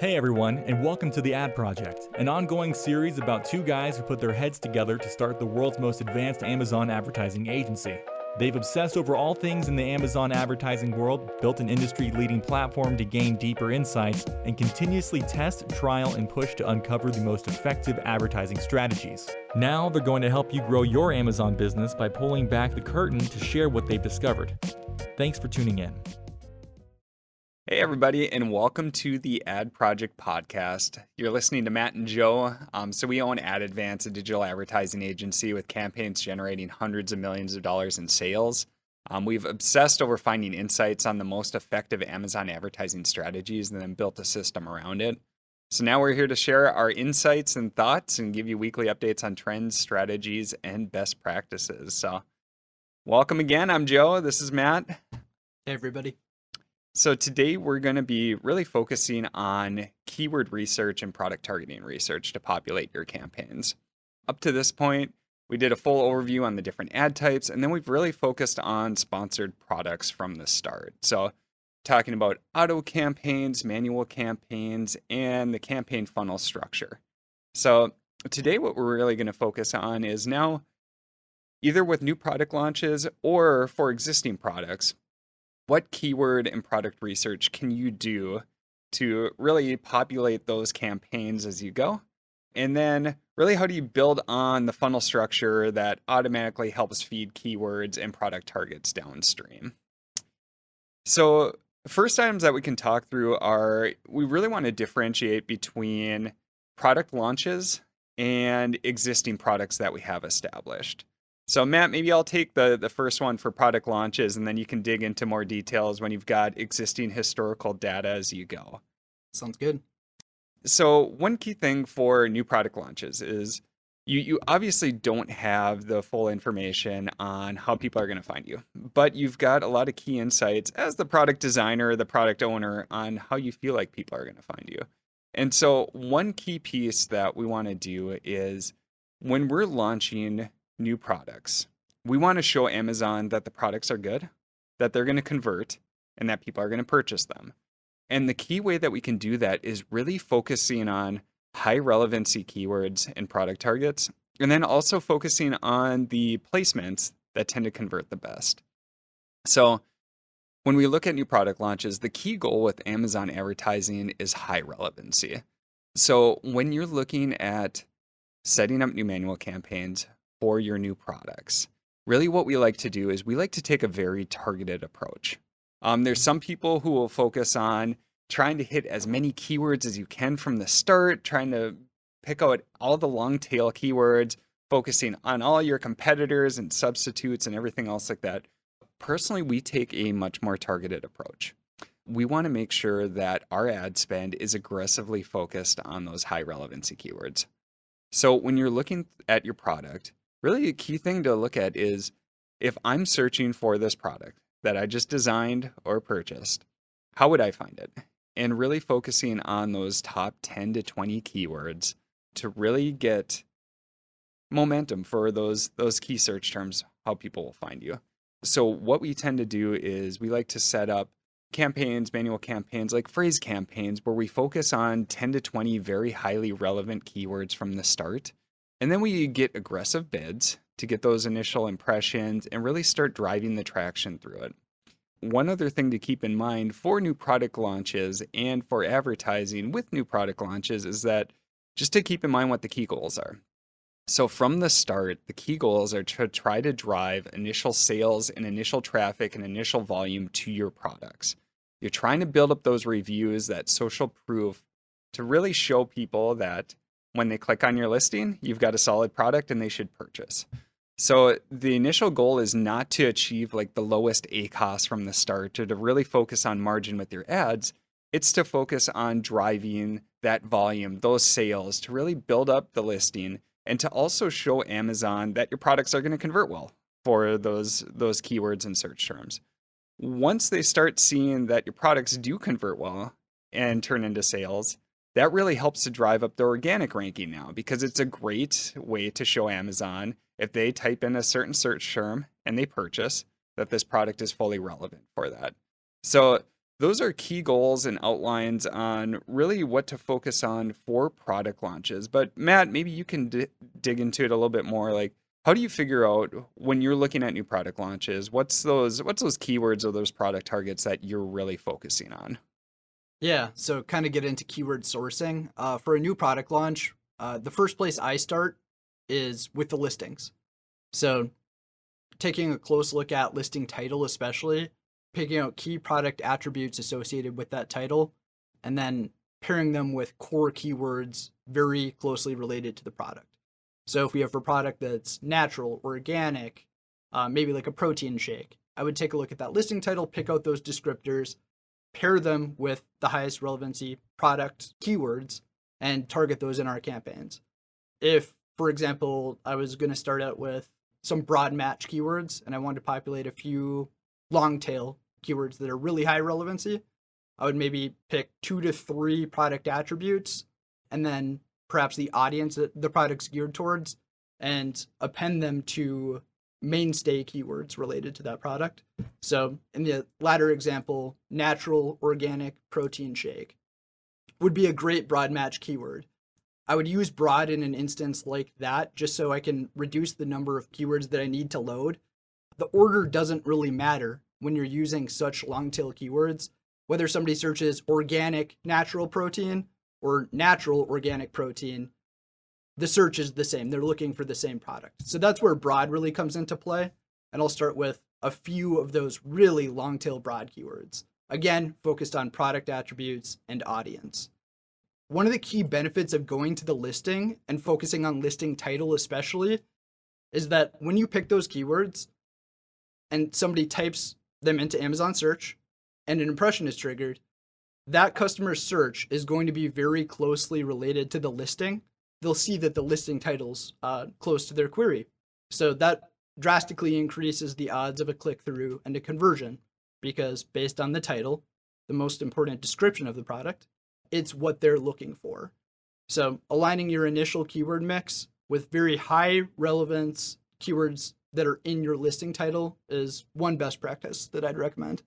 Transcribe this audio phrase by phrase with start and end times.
[0.00, 4.02] Hey everyone, and welcome to The Ad Project, an ongoing series about two guys who
[4.02, 7.96] put their heads together to start the world's most advanced Amazon advertising agency.
[8.36, 12.96] They've obsessed over all things in the Amazon advertising world, built an industry leading platform
[12.96, 18.00] to gain deeper insights, and continuously test, trial, and push to uncover the most effective
[18.04, 19.30] advertising strategies.
[19.54, 23.20] Now they're going to help you grow your Amazon business by pulling back the curtain
[23.20, 24.58] to share what they've discovered.
[25.16, 25.94] Thanks for tuning in.
[27.66, 30.98] Hey, everybody, and welcome to the Ad Project Podcast.
[31.16, 32.54] You're listening to Matt and Joe.
[32.74, 37.20] Um, so, we own Ad Advance, a digital advertising agency with campaigns generating hundreds of
[37.20, 38.66] millions of dollars in sales.
[39.08, 43.94] Um, we've obsessed over finding insights on the most effective Amazon advertising strategies and then
[43.94, 45.18] built a system around it.
[45.70, 49.24] So, now we're here to share our insights and thoughts and give you weekly updates
[49.24, 51.94] on trends, strategies, and best practices.
[51.94, 52.24] So,
[53.06, 53.70] welcome again.
[53.70, 54.20] I'm Joe.
[54.20, 54.84] This is Matt.
[55.64, 56.18] Hey, everybody.
[56.96, 62.32] So, today we're going to be really focusing on keyword research and product targeting research
[62.32, 63.74] to populate your campaigns.
[64.28, 65.12] Up to this point,
[65.48, 68.60] we did a full overview on the different ad types, and then we've really focused
[68.60, 70.94] on sponsored products from the start.
[71.02, 71.32] So,
[71.84, 77.00] talking about auto campaigns, manual campaigns, and the campaign funnel structure.
[77.54, 77.94] So,
[78.30, 80.62] today, what we're really going to focus on is now
[81.60, 84.94] either with new product launches or for existing products
[85.66, 88.40] what keyword and product research can you do
[88.92, 92.00] to really populate those campaigns as you go?
[92.54, 97.34] And then, really, how do you build on the funnel structure that automatically helps feed
[97.34, 99.72] keywords and product targets downstream?
[101.04, 101.56] So,
[101.88, 106.32] first items that we can talk through are we really want to differentiate between
[106.76, 107.80] product launches
[108.16, 111.04] and existing products that we have established.
[111.46, 114.64] So Matt, maybe I'll take the the first one for product launches and then you
[114.64, 118.80] can dig into more details when you've got existing historical data as you go.
[119.32, 119.80] Sounds good.
[120.64, 123.60] So one key thing for new product launches is
[124.06, 128.46] you you obviously don't have the full information on how people are going to find
[128.46, 128.62] you,
[128.94, 132.86] but you've got a lot of key insights as the product designer, the product owner
[132.90, 134.80] on how you feel like people are going to find you.
[135.34, 138.72] And so one key piece that we want to do is
[139.20, 140.48] when we're launching
[140.78, 141.66] new products.
[142.04, 144.28] We want to show Amazon that the products are good,
[144.78, 145.78] that they're going to convert,
[146.18, 147.54] and that people are going to purchase them.
[148.10, 151.22] And the key way that we can do that is really focusing on
[151.54, 157.64] high relevancy keywords and product targets, and then also focusing on the placements that tend
[157.64, 158.62] to convert the best.
[159.46, 159.80] So,
[160.64, 164.62] when we look at new product launches, the key goal with Amazon advertising is high
[164.62, 165.42] relevancy.
[165.94, 167.84] So, when you're looking at
[168.44, 170.06] setting up new manual campaigns,
[170.40, 171.68] for your new products.
[172.06, 175.38] Really, what we like to do is we like to take a very targeted approach.
[175.80, 177.96] Um, there's some people who will focus on
[178.28, 181.76] trying to hit as many keywords as you can from the start, trying to
[182.22, 184.36] pick out all the long tail keywords,
[184.70, 188.46] focusing on all your competitors and substitutes and everything else like that.
[188.98, 191.54] Personally, we take a much more targeted approach.
[192.06, 196.42] We want to make sure that our ad spend is aggressively focused on those high
[196.42, 197.46] relevancy keywords.
[198.12, 200.12] So when you're looking at your product,
[200.44, 202.12] really a key thing to look at is
[202.60, 206.66] if I'm searching for this product that I just designed or purchased,
[207.16, 207.90] how would I find it?
[208.36, 211.94] And really focusing on those top 10 to 20 keywords
[212.34, 213.42] to really get
[214.50, 218.00] momentum for those those key search terms how people will find you.
[218.44, 221.08] So what we tend to do is we like to set up
[221.52, 226.52] campaigns, manual campaigns, like phrase campaigns where we focus on 10 to 20 very highly
[226.52, 228.32] relevant keywords from the start
[228.80, 233.54] and then we get aggressive bids to get those initial impressions and really start driving
[233.54, 234.54] the traction through it.
[235.20, 239.92] One other thing to keep in mind for new product launches and for advertising with
[239.92, 241.32] new product launches is that
[241.76, 243.38] just to keep in mind what the key goals are.
[244.06, 248.44] So, from the start, the key goals are to try to drive initial sales and
[248.44, 251.36] initial traffic and initial volume to your products.
[251.80, 254.62] You're trying to build up those reviews, that social proof
[255.14, 256.74] to really show people that
[257.14, 260.46] when they click on your listing, you've got a solid product and they should purchase.
[260.98, 265.58] So the initial goal is not to achieve like the lowest ACOS from the start
[265.58, 267.72] or to really focus on margin with your ads.
[268.12, 273.40] It's to focus on driving that volume, those sales, to really build up the listing
[273.66, 276.72] and to also show Amazon that your products are going to convert well
[277.04, 279.40] for those those keywords and search terms.
[279.98, 283.14] Once they start seeing that your products do convert well
[283.52, 284.78] and turn into sales,
[285.14, 289.10] that really helps to drive up the organic ranking now because it's a great way
[289.10, 293.24] to show Amazon if they type in a certain search term and they purchase
[293.56, 295.54] that this product is fully relevant for that.
[296.02, 296.42] So
[296.80, 302.08] those are key goals and outlines on really what to focus on for product launches.
[302.08, 303.46] But Matt, maybe you can d-
[303.80, 304.92] dig into it a little bit more.
[304.92, 305.12] Like,
[305.44, 308.32] how do you figure out when you're looking at new product launches?
[308.32, 312.38] What's those what's those keywords or those product targets that you're really focusing on?
[313.24, 315.48] Yeah, so kind of get into keyword sourcing.
[315.56, 318.58] Uh, for a new product launch, uh, the first place I start
[319.08, 320.32] is with the listings.
[320.92, 321.30] So,
[322.18, 324.68] taking a close look at listing title, especially,
[325.14, 328.12] picking out key product attributes associated with that title,
[328.62, 329.08] and then
[329.40, 333.28] pairing them with core keywords very closely related to the product.
[333.86, 336.66] So, if we have a product that's natural, organic,
[337.10, 340.06] uh, maybe like a protein shake, I would take a look at that listing title,
[340.06, 341.36] pick out those descriptors,
[341.94, 345.40] pair them with the highest relevancy product keywords,
[345.80, 347.40] and target those in our campaigns.
[348.00, 350.70] If, for example, I was going to start out with
[351.02, 353.90] some broad match keywords and I wanted to populate a few
[354.30, 356.82] long tail keywords that are really high relevancy,
[357.38, 360.44] I would maybe pick two to three product attributes
[360.90, 363.96] and then perhaps the audience that the product's geared towards
[364.40, 366.22] and append them to
[366.64, 368.82] mainstay keywords related to that product.
[369.22, 373.56] So, in the latter example, natural organic protein shake
[374.40, 376.06] would be a great broad match keyword.
[376.66, 380.26] I would use broad in an instance like that just so I can reduce the
[380.26, 381.98] number of keywords that I need to load.
[382.56, 386.50] The order doesn't really matter when you're using such long tail keywords,
[386.86, 389.66] whether somebody searches organic natural protein
[390.00, 391.90] or natural organic protein,
[392.76, 393.70] the search is the same.
[393.70, 395.06] They're looking for the same product.
[395.06, 396.90] So that's where broad really comes into play.
[397.32, 401.04] And I'll start with a few of those really long tail broad keywords.
[401.30, 404.30] Again, focused on product attributes and audience.
[405.08, 408.94] One of the key benefits of going to the listing and focusing on listing title,
[408.94, 409.60] especially,
[410.32, 412.08] is that when you pick those keywords
[413.10, 415.56] and somebody types them into Amazon search
[416.06, 417.20] and an impression is triggered,
[417.86, 421.82] that customer's search is going to be very closely related to the listing.
[422.24, 425.08] They'll see that the listing title's uh, close to their query.
[425.50, 426.04] So that
[426.40, 429.58] drastically increases the odds of a click through and a conversion
[430.00, 431.44] because based on the title,
[431.86, 433.66] the most important description of the product,
[434.10, 435.52] it's what they're looking for.
[436.08, 441.98] So aligning your initial keyword mix with very high relevance keywords that are in your
[441.98, 445.02] listing title is one best practice that I'd recommend.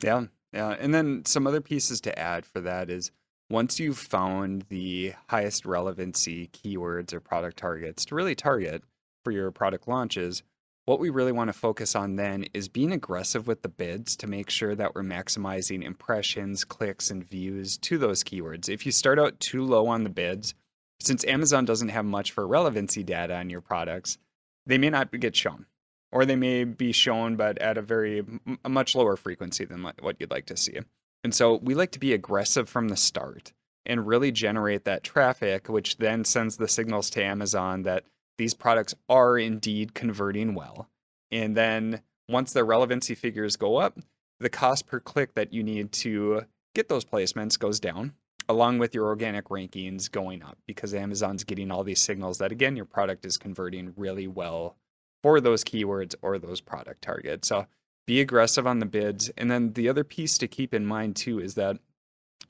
[0.00, 0.76] Yeah, yeah.
[0.78, 3.10] And then some other pieces to add for that is
[3.50, 8.82] once you've found the highest relevancy keywords or product targets to really target
[9.24, 10.42] for your product launches,
[10.84, 14.26] what we really want to focus on then is being aggressive with the bids to
[14.26, 18.68] make sure that we're maximizing impressions, clicks, and views to those keywords.
[18.68, 20.54] If you start out too low on the bids,
[21.00, 24.18] since Amazon doesn't have much for relevancy data on your products,
[24.66, 25.66] they may not get shown
[26.10, 28.24] or they may be shown but at a very
[28.64, 30.78] a much lower frequency than what you'd like to see
[31.24, 33.52] and so we like to be aggressive from the start
[33.86, 38.04] and really generate that traffic which then sends the signals to amazon that
[38.36, 40.88] these products are indeed converting well
[41.30, 43.98] and then once their relevancy figures go up
[44.40, 46.42] the cost per click that you need to
[46.74, 48.12] get those placements goes down
[48.48, 52.76] along with your organic rankings going up because Amazon's getting all these signals that again
[52.76, 54.76] your product is converting really well
[55.22, 57.48] for those keywords or those product targets.
[57.48, 57.66] So
[58.08, 59.28] be aggressive on the bids.
[59.36, 61.76] And then the other piece to keep in mind too is that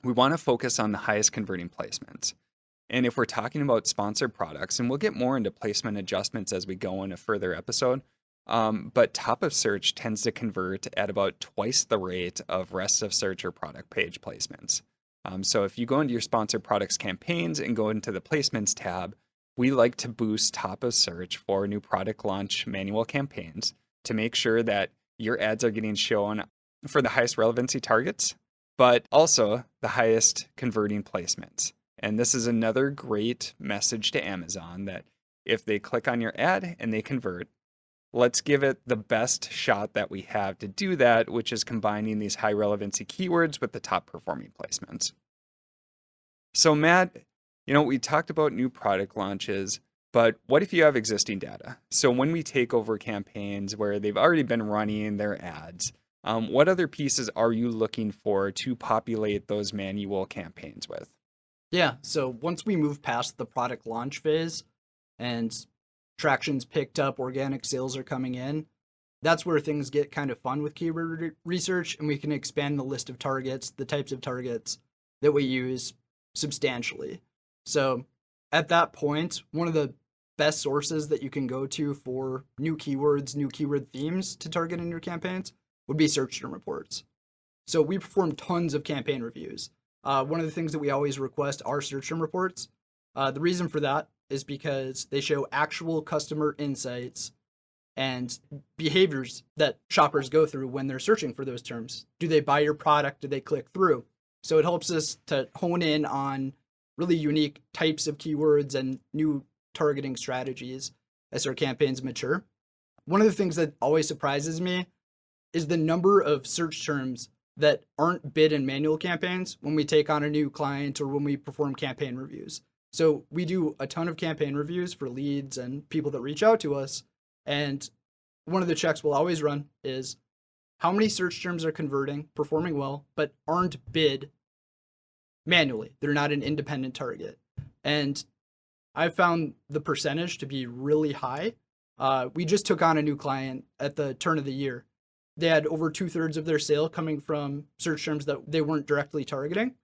[0.05, 2.33] we want to focus on the highest converting placements.
[2.89, 6.65] And if we're talking about sponsored products, and we'll get more into placement adjustments as
[6.65, 8.01] we go in a further episode,
[8.47, 13.03] um, but top of search tends to convert at about twice the rate of rest
[13.03, 14.81] of search or product page placements.
[15.25, 18.73] Um, so if you go into your sponsored products campaigns and go into the placements
[18.73, 19.13] tab,
[19.57, 23.73] we like to boost top of search for new product launch manual campaigns
[24.05, 26.43] to make sure that your ads are getting shown
[26.87, 28.35] for the highest relevancy targets,
[28.77, 31.73] but also the highest converting placements.
[31.99, 35.03] And this is another great message to Amazon that
[35.45, 37.49] if they click on your ad and they convert,
[38.13, 42.19] let's give it the best shot that we have to do that, which is combining
[42.19, 45.11] these high relevancy keywords with the top performing placements.
[46.53, 47.17] So, Matt,
[47.67, 49.79] you know, we talked about new product launches,
[50.11, 51.77] but what if you have existing data?
[51.91, 56.67] So, when we take over campaigns where they've already been running their ads, um, what
[56.67, 61.09] other pieces are you looking for to populate those manual campaigns with?
[61.71, 64.63] Yeah, so once we move past the product launch phase
[65.19, 65.55] and
[66.17, 68.65] traction's picked up, organic sales are coming in.
[69.21, 72.83] That's where things get kind of fun with keyword research, and we can expand the
[72.83, 74.79] list of targets, the types of targets
[75.21, 75.93] that we use
[76.35, 77.21] substantially.
[77.65, 78.05] So
[78.51, 79.93] at that point, one of the
[80.39, 84.79] best sources that you can go to for new keywords, new keyword themes to target
[84.79, 85.51] in your campaigns
[85.87, 87.03] would be search term reports.
[87.67, 89.69] So we perform tons of campaign reviews.
[90.01, 92.69] Uh, one of the things that we always request are search term reports.
[93.17, 97.33] Uh, the reason for that is because they show actual customer insights
[97.97, 98.39] and
[98.77, 102.05] behaviors that shoppers go through when they're searching for those terms.
[102.19, 103.21] Do they buy your product?
[103.21, 104.05] Do they click through?
[104.41, 106.53] So it helps us to hone in on
[106.97, 110.91] really unique types of keywords and new targeting strategies
[111.31, 112.43] as our campaigns mature.
[113.05, 114.87] One of the things that always surprises me
[115.53, 120.09] is the number of search terms that aren't bid in manual campaigns when we take
[120.09, 122.61] on a new client or when we perform campaign reviews.
[122.91, 126.59] So we do a ton of campaign reviews for leads and people that reach out
[126.61, 127.03] to us.
[127.45, 127.87] And
[128.45, 130.17] one of the checks we'll always run is
[130.77, 134.29] how many search terms are converting, performing well, but aren't bid
[135.45, 135.91] manually.
[135.99, 137.37] They're not an independent target.
[137.83, 138.23] And
[138.99, 141.53] I found the percentage to be really high.
[141.97, 144.83] Uh, we just took on a new client at the turn of the year.
[145.37, 148.87] They had over two thirds of their sale coming from search terms that they weren't
[148.87, 149.75] directly targeting.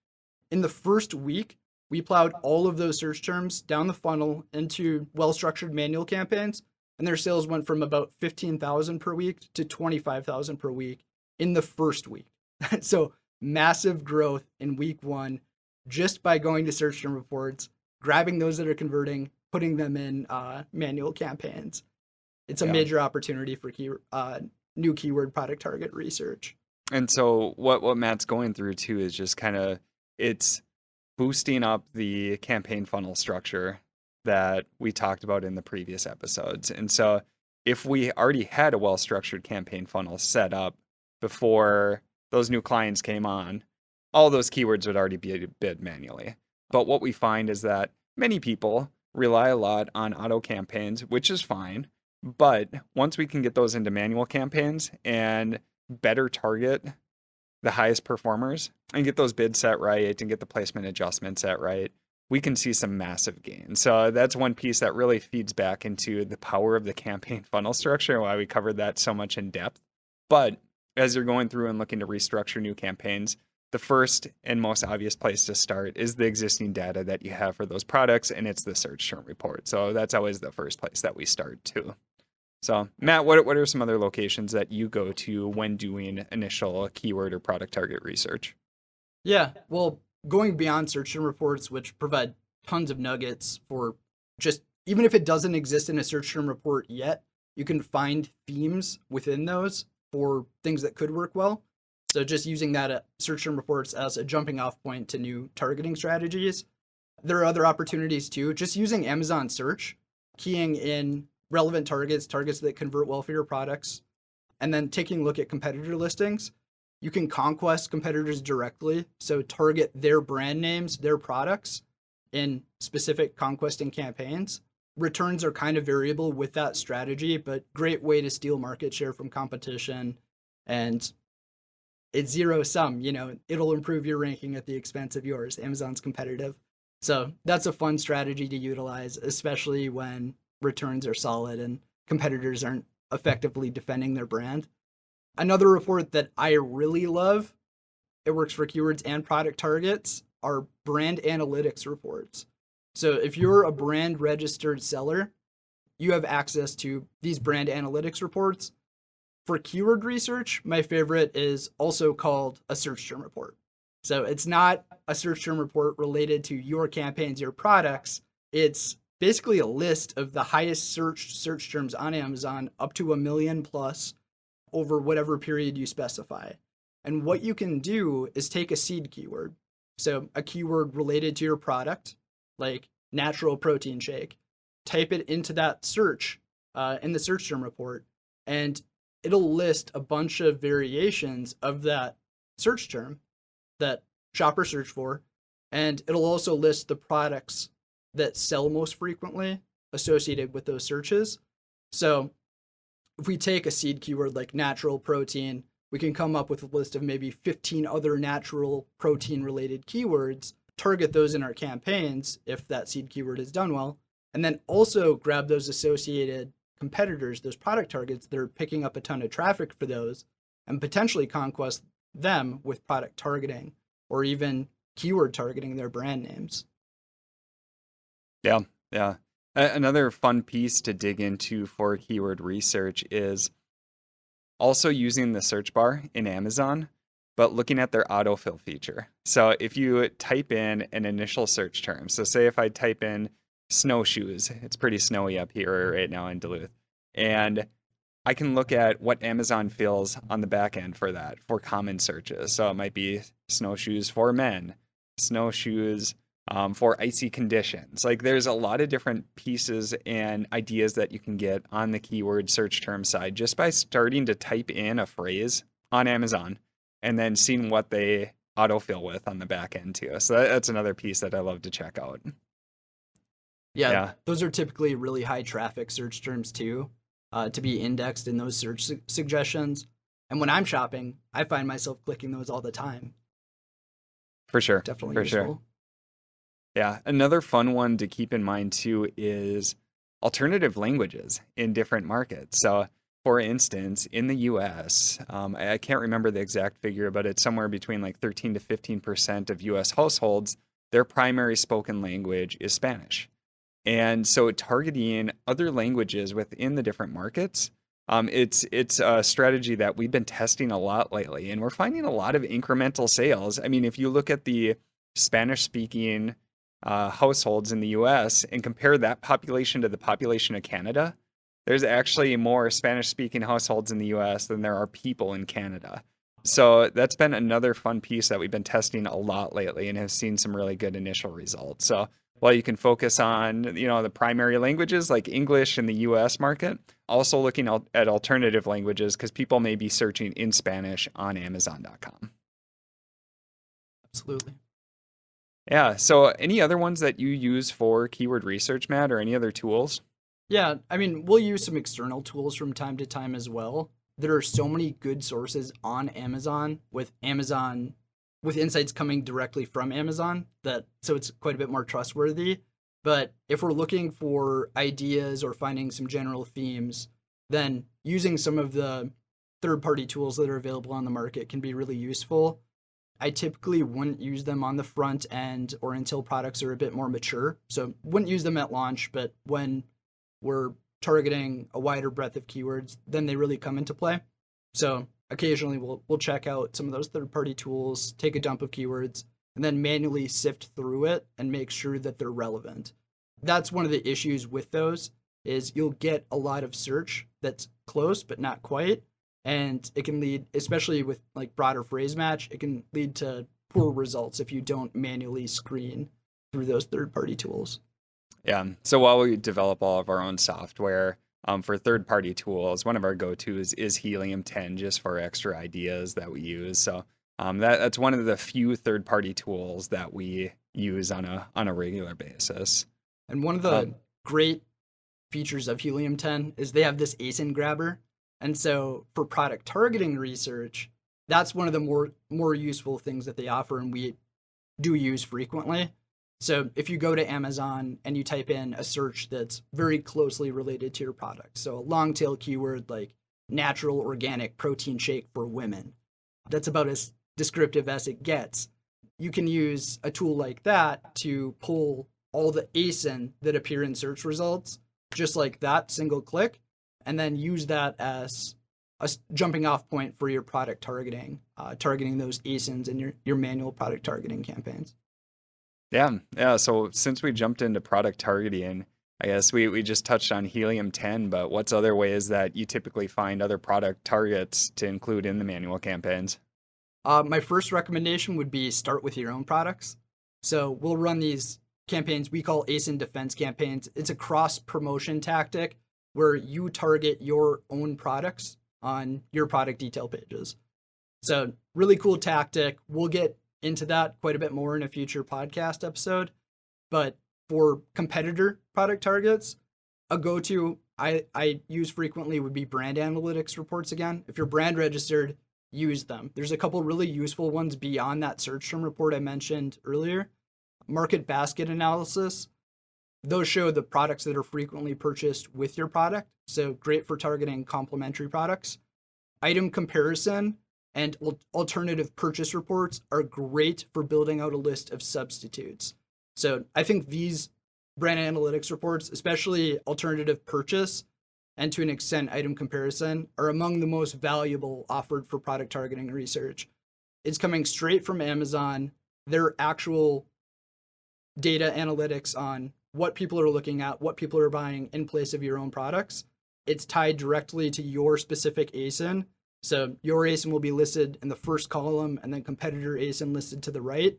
[0.52, 1.58] In the first week,
[1.90, 6.62] we plowed all of those search terms down the funnel into well structured manual campaigns,
[7.00, 11.06] and their sales went from about 15,000 per week to 25,000 per week
[11.40, 12.28] in the first week.
[12.82, 15.40] so, massive growth in week one
[15.88, 17.70] just by going to search term reports,
[18.06, 21.82] grabbing those that are converting, putting them in uh, manual campaigns.
[22.48, 22.72] It's a yeah.
[22.72, 24.42] major opportunity for key, uh,
[24.76, 26.56] new keyword product target research.
[26.92, 29.80] And so, what what Matt's going through too is just kind of
[30.20, 30.62] it's
[31.18, 33.80] boosting up the campaign funnel structure
[34.24, 36.70] that we talked about in the previous episodes.
[36.70, 37.22] And so,
[37.66, 40.78] if we already had a well structured campaign funnel set up
[41.22, 43.64] before those new clients came on,
[44.14, 46.36] all those keywords would already be bid manually.
[46.72, 51.30] But what we find is that many people rely a lot on auto campaigns, which
[51.30, 51.88] is fine.
[52.24, 56.84] But once we can get those into manual campaigns and better target
[57.62, 61.60] the highest performers and get those bids set right and get the placement adjustments set
[61.60, 61.92] right,
[62.30, 63.80] we can see some massive gains.
[63.80, 67.74] So that's one piece that really feeds back into the power of the campaign funnel
[67.74, 69.82] structure why we covered that so much in depth.
[70.30, 70.58] But
[70.98, 73.38] as you're going through and looking to restructure new campaigns,
[73.76, 77.58] the first and most obvious place to start is the existing data that you have
[77.58, 79.68] for those products, and it's the search term report.
[79.68, 81.94] So that's always the first place that we start too.
[82.62, 86.88] So, Matt, what what are some other locations that you go to when doing initial
[86.94, 88.56] keyword or product target research?
[89.26, 92.34] Yeah, well, going beyond search term reports, which provide
[92.66, 93.98] tons of nuggets for
[94.40, 97.24] just even if it doesn't exist in a search term report yet,
[97.58, 101.62] you can find themes within those for things that could work well.
[102.16, 105.50] So just using that uh, search term reports as a jumping off point to new
[105.54, 106.64] targeting strategies.
[107.26, 108.54] There are other opportunities too.
[108.54, 109.98] Just using Amazon search,
[110.38, 114.02] keying in relevant targets, targets that convert well for your products,
[114.62, 116.54] and then taking a look at competitor listings.
[117.02, 121.82] You can conquest competitors directly, so target their brand names, their products
[122.32, 124.62] in specific conquesting campaigns.
[124.96, 129.12] Returns are kind of variable with that strategy, but great way to steal market share
[129.12, 130.18] from competition
[130.66, 131.12] and
[132.16, 135.60] it's zero sum, you know, it'll improve your ranking at the expense of yours.
[135.60, 136.56] Amazon's competitive.
[137.02, 142.86] So that's a fun strategy to utilize, especially when returns are solid and competitors aren't
[143.12, 144.68] effectively defending their brand.
[145.38, 147.54] Another report that I really love,
[148.26, 152.46] it works for keywords and product targets, are brand analytics reports.
[152.96, 155.32] So if you're a brand registered seller,
[156.00, 158.72] you have access to these brand analytics reports.
[159.46, 163.56] For keyword research, my favorite is also called a search term report.
[164.04, 168.22] So it's not a search term report related to your campaigns, your products.
[168.52, 173.18] It's basically a list of the highest searched search terms on Amazon up to a
[173.18, 174.14] million plus
[174.74, 176.52] over whatever period you specify.
[177.04, 179.56] And what you can do is take a seed keyword,
[179.98, 182.16] so a keyword related to your product,
[182.58, 184.38] like natural protein shake,
[184.86, 186.40] type it into that search
[186.74, 188.06] uh, in the search term report,
[188.48, 188.82] and
[189.26, 192.16] it'll list a bunch of variations of that
[192.58, 193.20] search term
[193.80, 194.04] that
[194.34, 195.22] shoppers search for,
[195.72, 197.70] and it'll also list the products
[198.14, 201.40] that sell most frequently associated with those searches.
[201.92, 202.32] So
[203.18, 206.68] if we take a seed keyword like natural protein, we can come up with a
[206.68, 212.68] list of maybe 15 other natural protein related keywords, target those in our campaigns if
[212.68, 213.98] that seed keyword is done well,
[214.34, 219.02] and then also grab those associated competitors, those product targets that are picking up a
[219.02, 220.26] ton of traffic for those,
[220.68, 223.74] and potentially conquest them with product targeting
[224.10, 226.66] or even keyword targeting their brand names.
[228.44, 228.60] Yeah,
[228.92, 229.16] yeah.
[229.56, 233.52] Another fun piece to dig into for keyword research is
[234.60, 236.90] also using the search bar in Amazon
[237.36, 239.08] but looking at their autofill feature.
[239.26, 243.30] So if you type in an initial search term, so say if I type in
[243.70, 246.72] snowshoes, it's pretty snowy up here right now in Duluth,
[247.14, 247.66] and
[248.26, 252.00] I can look at what Amazon fills on the back end for that for common
[252.00, 252.54] searches.
[252.54, 254.74] So it might be snowshoes for men,
[255.18, 256.16] snowshoes
[256.48, 258.04] um, for icy conditions.
[258.04, 262.00] Like there's a lot of different pieces and ideas that you can get on the
[262.00, 266.58] keyword search term side just by starting to type in a phrase on Amazon
[267.04, 270.20] and then seeing what they autofill with on the back end too.
[270.20, 272.22] So that's another piece that I love to check out.
[273.76, 276.90] Yeah, yeah, those are typically really high traffic search terms too
[277.32, 279.88] uh, to be indexed in those search su- suggestions.
[280.30, 283.14] And when I'm shopping, I find myself clicking those all the time.
[284.48, 284.80] For sure.
[284.82, 285.40] Definitely For useful.
[285.44, 285.60] sure.
[286.76, 287.00] Yeah.
[287.06, 289.76] Another fun one to keep in mind too is
[290.24, 292.62] alternative languages in different markets.
[292.62, 292.88] So,
[293.24, 297.68] for instance, in the US, um, I can't remember the exact figure, but it's somewhere
[297.68, 300.58] between like 13 to 15% of US households,
[300.92, 303.30] their primary spoken language is Spanish.
[303.86, 307.72] And so targeting other languages within the different markets,
[308.08, 312.06] um, it's it's a strategy that we've been testing a lot lately, and we're finding
[312.06, 313.60] a lot of incremental sales.
[313.60, 314.76] I mean, if you look at the
[315.16, 316.36] Spanish-speaking
[316.84, 318.44] uh, households in the U.S.
[318.44, 321.16] and compare that population to the population of Canada,
[321.66, 324.48] there's actually more Spanish-speaking households in the U.S.
[324.48, 326.04] than there are people in Canada.
[326.44, 330.12] So that's been another fun piece that we've been testing a lot lately, and have
[330.12, 331.86] seen some really good initial results.
[331.86, 332.08] So
[332.40, 336.40] while you can focus on you know the primary languages like english in the us
[336.40, 336.78] market
[337.08, 342.32] also looking at alternative languages because people may be searching in spanish on amazon.com
[344.14, 344.54] absolutely.
[345.70, 349.52] Yeah so any other ones that you use for keyword research matt or any other
[349.52, 350.02] tools?
[350.50, 353.90] Yeah i mean we'll use some external tools from time to time as well.
[354.18, 357.96] There are so many good sources on amazon with amazon
[358.46, 362.62] with insights coming directly from Amazon that so it's quite a bit more trustworthy.
[363.04, 367.10] But if we're looking for ideas or finding some general themes,
[367.50, 369.12] then using some of the
[369.62, 372.62] third party tools that are available on the market can be really useful.
[373.20, 376.94] I typically wouldn't use them on the front end or until products are a bit
[376.94, 377.58] more mature.
[377.70, 379.84] So wouldn't use them at launch, but when
[380.42, 384.22] we're targeting a wider breadth of keywords, then they really come into play.
[384.74, 388.62] So occasionally we'll we'll check out some of those third party tools, take a dump
[388.62, 389.24] of keywords,
[389.56, 392.94] and then manually sift through it and make sure that they're relevant.
[393.42, 395.12] That's one of the issues with those
[395.46, 399.04] is you'll get a lot of search that's close but not quite
[399.46, 403.92] and it can lead especially with like broader phrase match it can lead to poor
[403.92, 406.10] results if you don't manually screen
[406.52, 407.80] through those third party tools
[408.44, 412.86] yeah so while we develop all of our own software um, for third party tools,
[412.86, 416.80] one of our go tos is Helium 10 just for extra ideas that we use.
[416.80, 417.06] So
[417.40, 421.48] um, that, that's one of the few third party tools that we use on a,
[421.56, 422.86] on a regular basis.
[423.30, 424.64] And one of the um, great
[425.32, 428.00] features of Helium 10 is they have this ASIN grabber.
[428.42, 430.90] And so for product targeting research,
[431.28, 434.16] that's one of the more more useful things that they offer and we
[434.80, 435.92] do use frequently.
[436.42, 440.52] So if you go to Amazon and you type in a search that's very closely
[440.52, 443.14] related to your product, so a long tail keyword like
[443.50, 445.94] natural organic protein shake for women,
[446.50, 448.70] that's about as descriptive as it gets.
[449.18, 453.96] You can use a tool like that to pull all the ASIN that appear in
[453.96, 454.80] search results,
[455.14, 456.60] just like that single click,
[457.06, 458.56] and then use that as
[459.00, 463.36] a jumping off point for your product targeting, uh, targeting those ASINs in your, your
[463.36, 464.96] manual product targeting campaigns.
[465.96, 466.58] Yeah, yeah.
[466.58, 468.86] So since we jumped into product targeting,
[469.22, 472.66] I guess we, we just touched on helium 10, but what's other ways that you
[472.66, 476.38] typically find other product targets to include in the manual campaigns?
[477.06, 479.96] Uh, my first recommendation would be start with your own products.
[480.44, 483.88] So we'll run these campaigns we call ASIN defense campaigns.
[483.96, 485.78] It's a cross promotion tactic
[486.12, 490.58] where you target your own products on your product detail pages.
[491.24, 492.80] So really cool tactic.
[492.90, 496.32] We'll get into that quite a bit more in a future podcast episode.
[496.92, 497.18] But
[497.50, 499.58] for competitor product targets,
[500.10, 504.24] a go to I, I use frequently would be brand analytics reports again.
[504.28, 505.36] If you're brand registered,
[505.72, 506.32] use them.
[506.36, 510.30] There's a couple really useful ones beyond that search term report I mentioned earlier.
[510.88, 512.48] Market basket analysis.
[513.24, 516.30] Those show the products that are frequently purchased with your product.
[516.48, 518.78] So great for targeting complementary products.
[519.42, 520.58] Item comparison
[520.96, 521.18] and
[521.54, 525.94] alternative purchase reports are great for building out a list of substitutes.
[526.36, 527.50] So I think these
[527.98, 531.04] brand analytics reports, especially alternative purchase
[531.58, 536.12] and to an extent item comparison, are among the most valuable offered for product targeting
[536.12, 536.68] research.
[537.24, 538.92] It's coming straight from Amazon,
[539.28, 540.26] their actual
[541.40, 545.44] data analytics on what people are looking at, what people are buying in place of
[545.44, 546.26] your own products.
[546.66, 549.26] It's tied directly to your specific ASIN.
[549.66, 553.64] So your ASIN will be listed in the first column and then competitor ASIN listed
[553.64, 554.18] to the right.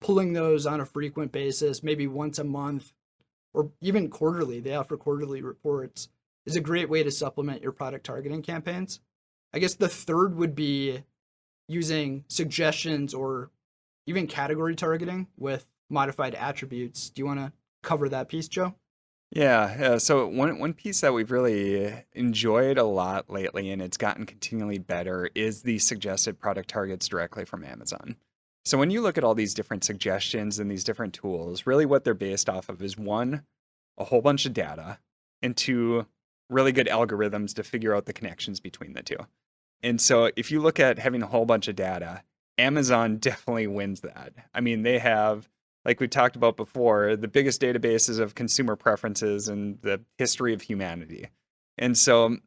[0.00, 2.92] Pulling those on a frequent basis, maybe once a month
[3.52, 6.08] or even quarterly, they offer quarterly reports,
[6.46, 9.00] is a great way to supplement your product targeting campaigns.
[9.52, 11.02] I guess the third would be
[11.66, 13.50] using suggestions or
[14.06, 17.10] even category targeting with modified attributes.
[17.10, 18.76] Do you want to cover that piece, Joe?
[19.30, 19.98] Yeah, yeah.
[19.98, 24.78] So one one piece that we've really enjoyed a lot lately, and it's gotten continually
[24.78, 28.16] better, is the suggested product targets directly from Amazon.
[28.64, 32.04] So when you look at all these different suggestions and these different tools, really what
[32.04, 33.42] they're based off of is one,
[33.98, 34.98] a whole bunch of data,
[35.42, 36.06] and two,
[36.50, 39.18] really good algorithms to figure out the connections between the two.
[39.82, 42.22] And so if you look at having a whole bunch of data,
[42.56, 44.32] Amazon definitely wins that.
[44.54, 45.48] I mean, they have
[45.84, 50.62] like we talked about before, the biggest databases of consumer preferences and the history of
[50.62, 51.28] humanity.
[51.78, 52.42] And so um,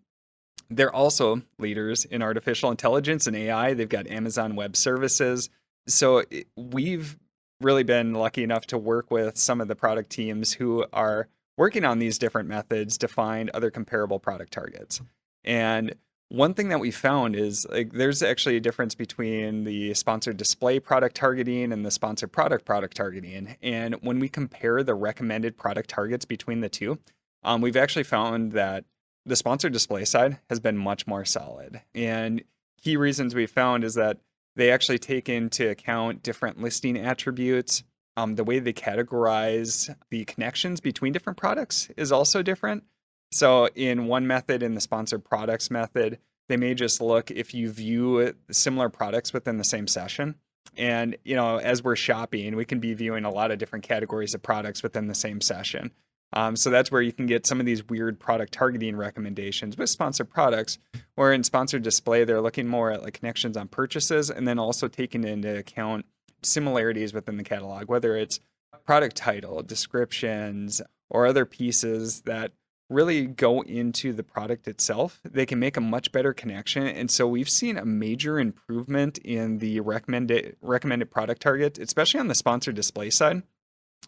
[0.69, 3.73] they're also leaders in artificial intelligence and AI.
[3.73, 5.49] They've got Amazon Web Services.
[5.87, 6.23] So
[6.55, 7.17] we've
[7.61, 11.85] really been lucky enough to work with some of the product teams who are working
[11.85, 15.01] on these different methods to find other comparable product targets.
[15.43, 15.95] And
[16.31, 20.79] one thing that we found is like there's actually a difference between the sponsored display
[20.79, 23.57] product targeting and the sponsored product product targeting.
[23.61, 26.99] And when we compare the recommended product targets between the two,
[27.43, 28.85] um, we've actually found that
[29.25, 31.81] the sponsored display side has been much more solid.
[31.93, 32.41] And
[32.81, 34.17] key reasons we found is that
[34.55, 37.83] they actually take into account different listing attributes.
[38.15, 42.85] Um, the way they categorize the connections between different products is also different.
[43.31, 47.71] So in one method, in the sponsored products method, they may just look if you
[47.71, 50.35] view similar products within the same session.
[50.77, 54.33] And, you know, as we're shopping, we can be viewing a lot of different categories
[54.33, 55.91] of products within the same session.
[56.33, 59.89] Um, so that's where you can get some of these weird product targeting recommendations with
[59.89, 60.77] sponsored products,
[61.17, 64.87] or in sponsored display, they're looking more at like connections on purchases and then also
[64.87, 66.05] taking into account
[66.41, 68.39] similarities within the catalog, whether it's
[68.85, 72.51] product title, descriptions, or other pieces that
[72.91, 76.85] really go into the product itself, they can make a much better connection.
[76.85, 82.27] And so we've seen a major improvement in the recommended recommended product target, especially on
[82.27, 83.43] the sponsored display side.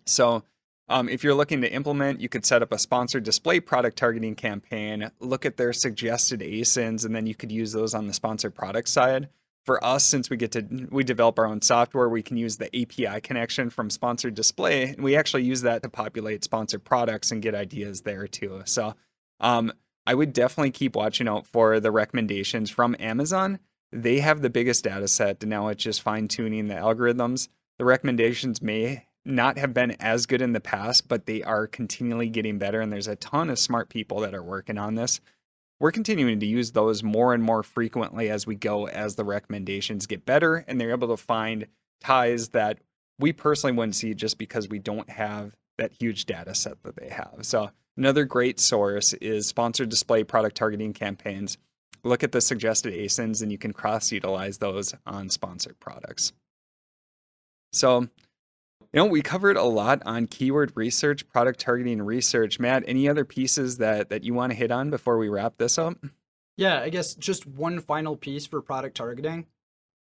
[0.05, 0.43] So
[0.89, 4.35] um, if you're looking to implement, you could set up a sponsored display product targeting
[4.35, 8.53] campaign, look at their suggested ASINs, and then you could use those on the sponsored
[8.53, 9.29] product side
[9.63, 12.67] for us since we get to we develop our own software we can use the
[12.81, 17.41] api connection from sponsored display and we actually use that to populate sponsored products and
[17.41, 18.61] get ideas there too.
[18.65, 18.95] So
[19.39, 19.71] um,
[20.05, 23.59] i would definitely keep watching out for the recommendations from amazon.
[23.91, 27.47] They have the biggest data set and now it's just fine tuning the algorithms.
[27.77, 32.29] The recommendations may not have been as good in the past but they are continually
[32.29, 35.21] getting better and there's a ton of smart people that are working on this
[35.79, 40.05] we're continuing to use those more and more frequently as we go as the recommendations
[40.05, 41.67] get better and they're able to find
[42.01, 42.79] ties that
[43.19, 47.09] we personally wouldn't see just because we don't have that huge data set that they
[47.09, 47.39] have.
[47.41, 51.57] So another great source is sponsored display product targeting campaigns.
[52.03, 56.33] Look at the suggested ASINs and you can cross utilize those on sponsored products.
[57.71, 58.07] So
[58.93, 62.59] you know, we covered a lot on keyword research, product targeting research.
[62.59, 65.77] Matt, any other pieces that that you want to hit on before we wrap this
[65.79, 65.97] up?
[66.57, 69.47] Yeah, I guess just one final piece for product targeting.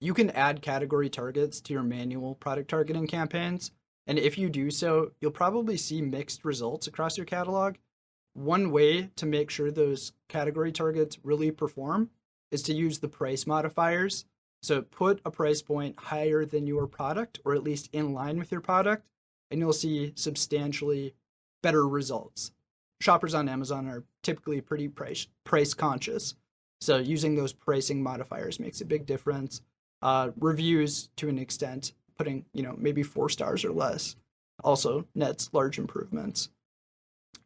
[0.02, 3.71] You can add category targets to your manual product targeting campaigns.
[4.08, 7.75] And if you do so, you'll probably see mixed results across your catalog.
[8.34, 12.10] One way to make sure those category targets really perform
[12.49, 14.25] is to use the price modifiers
[14.62, 18.52] so put a price point higher than your product, or at least in line with
[18.52, 19.08] your product,
[19.50, 21.15] and you'll see substantially
[21.62, 22.52] better results.
[23.02, 26.36] Shoppers on Amazon are typically pretty price price conscious,
[26.82, 29.62] so using those pricing modifiers makes a big difference.
[30.02, 34.15] Uh, reviews, to an extent, putting you know maybe four stars or less,
[34.63, 36.50] also nets large improvements.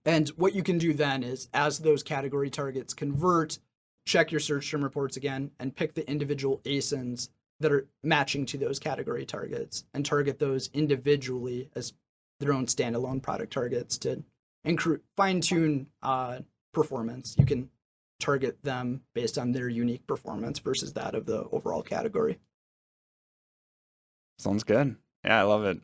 [0.05, 3.59] And what you can do then is, as those category targets convert,
[4.05, 8.57] check your search term reports again and pick the individual ASINs that are matching to
[8.57, 11.93] those category targets and target those individually as
[12.39, 14.23] their own standalone product targets to
[14.65, 16.39] incre- fine tune uh,
[16.73, 17.35] performance.
[17.37, 17.69] You can
[18.19, 22.39] target them based on their unique performance versus that of the overall category.
[24.39, 24.95] Sounds good.
[25.23, 25.79] Yeah, I love it.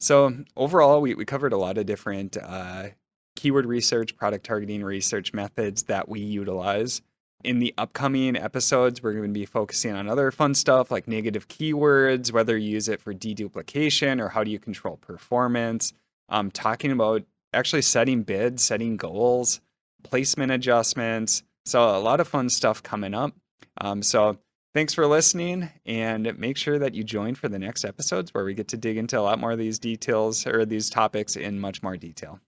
[0.00, 2.88] So overall, we, we covered a lot of different uh,
[3.36, 7.02] keyword research, product targeting research methods that we utilize.
[7.44, 11.48] in the upcoming episodes, we're going to be focusing on other fun stuff like negative
[11.48, 15.92] keywords, whether you use it for deduplication or how do you control performance.
[16.28, 19.60] Um, talking about actually setting bids, setting goals,
[20.04, 21.42] placement adjustments.
[21.64, 23.34] So, a lot of fun stuff coming up.
[23.80, 24.38] Um, so,
[24.72, 28.54] thanks for listening and make sure that you join for the next episodes where we
[28.54, 31.82] get to dig into a lot more of these details or these topics in much
[31.82, 32.40] more detail.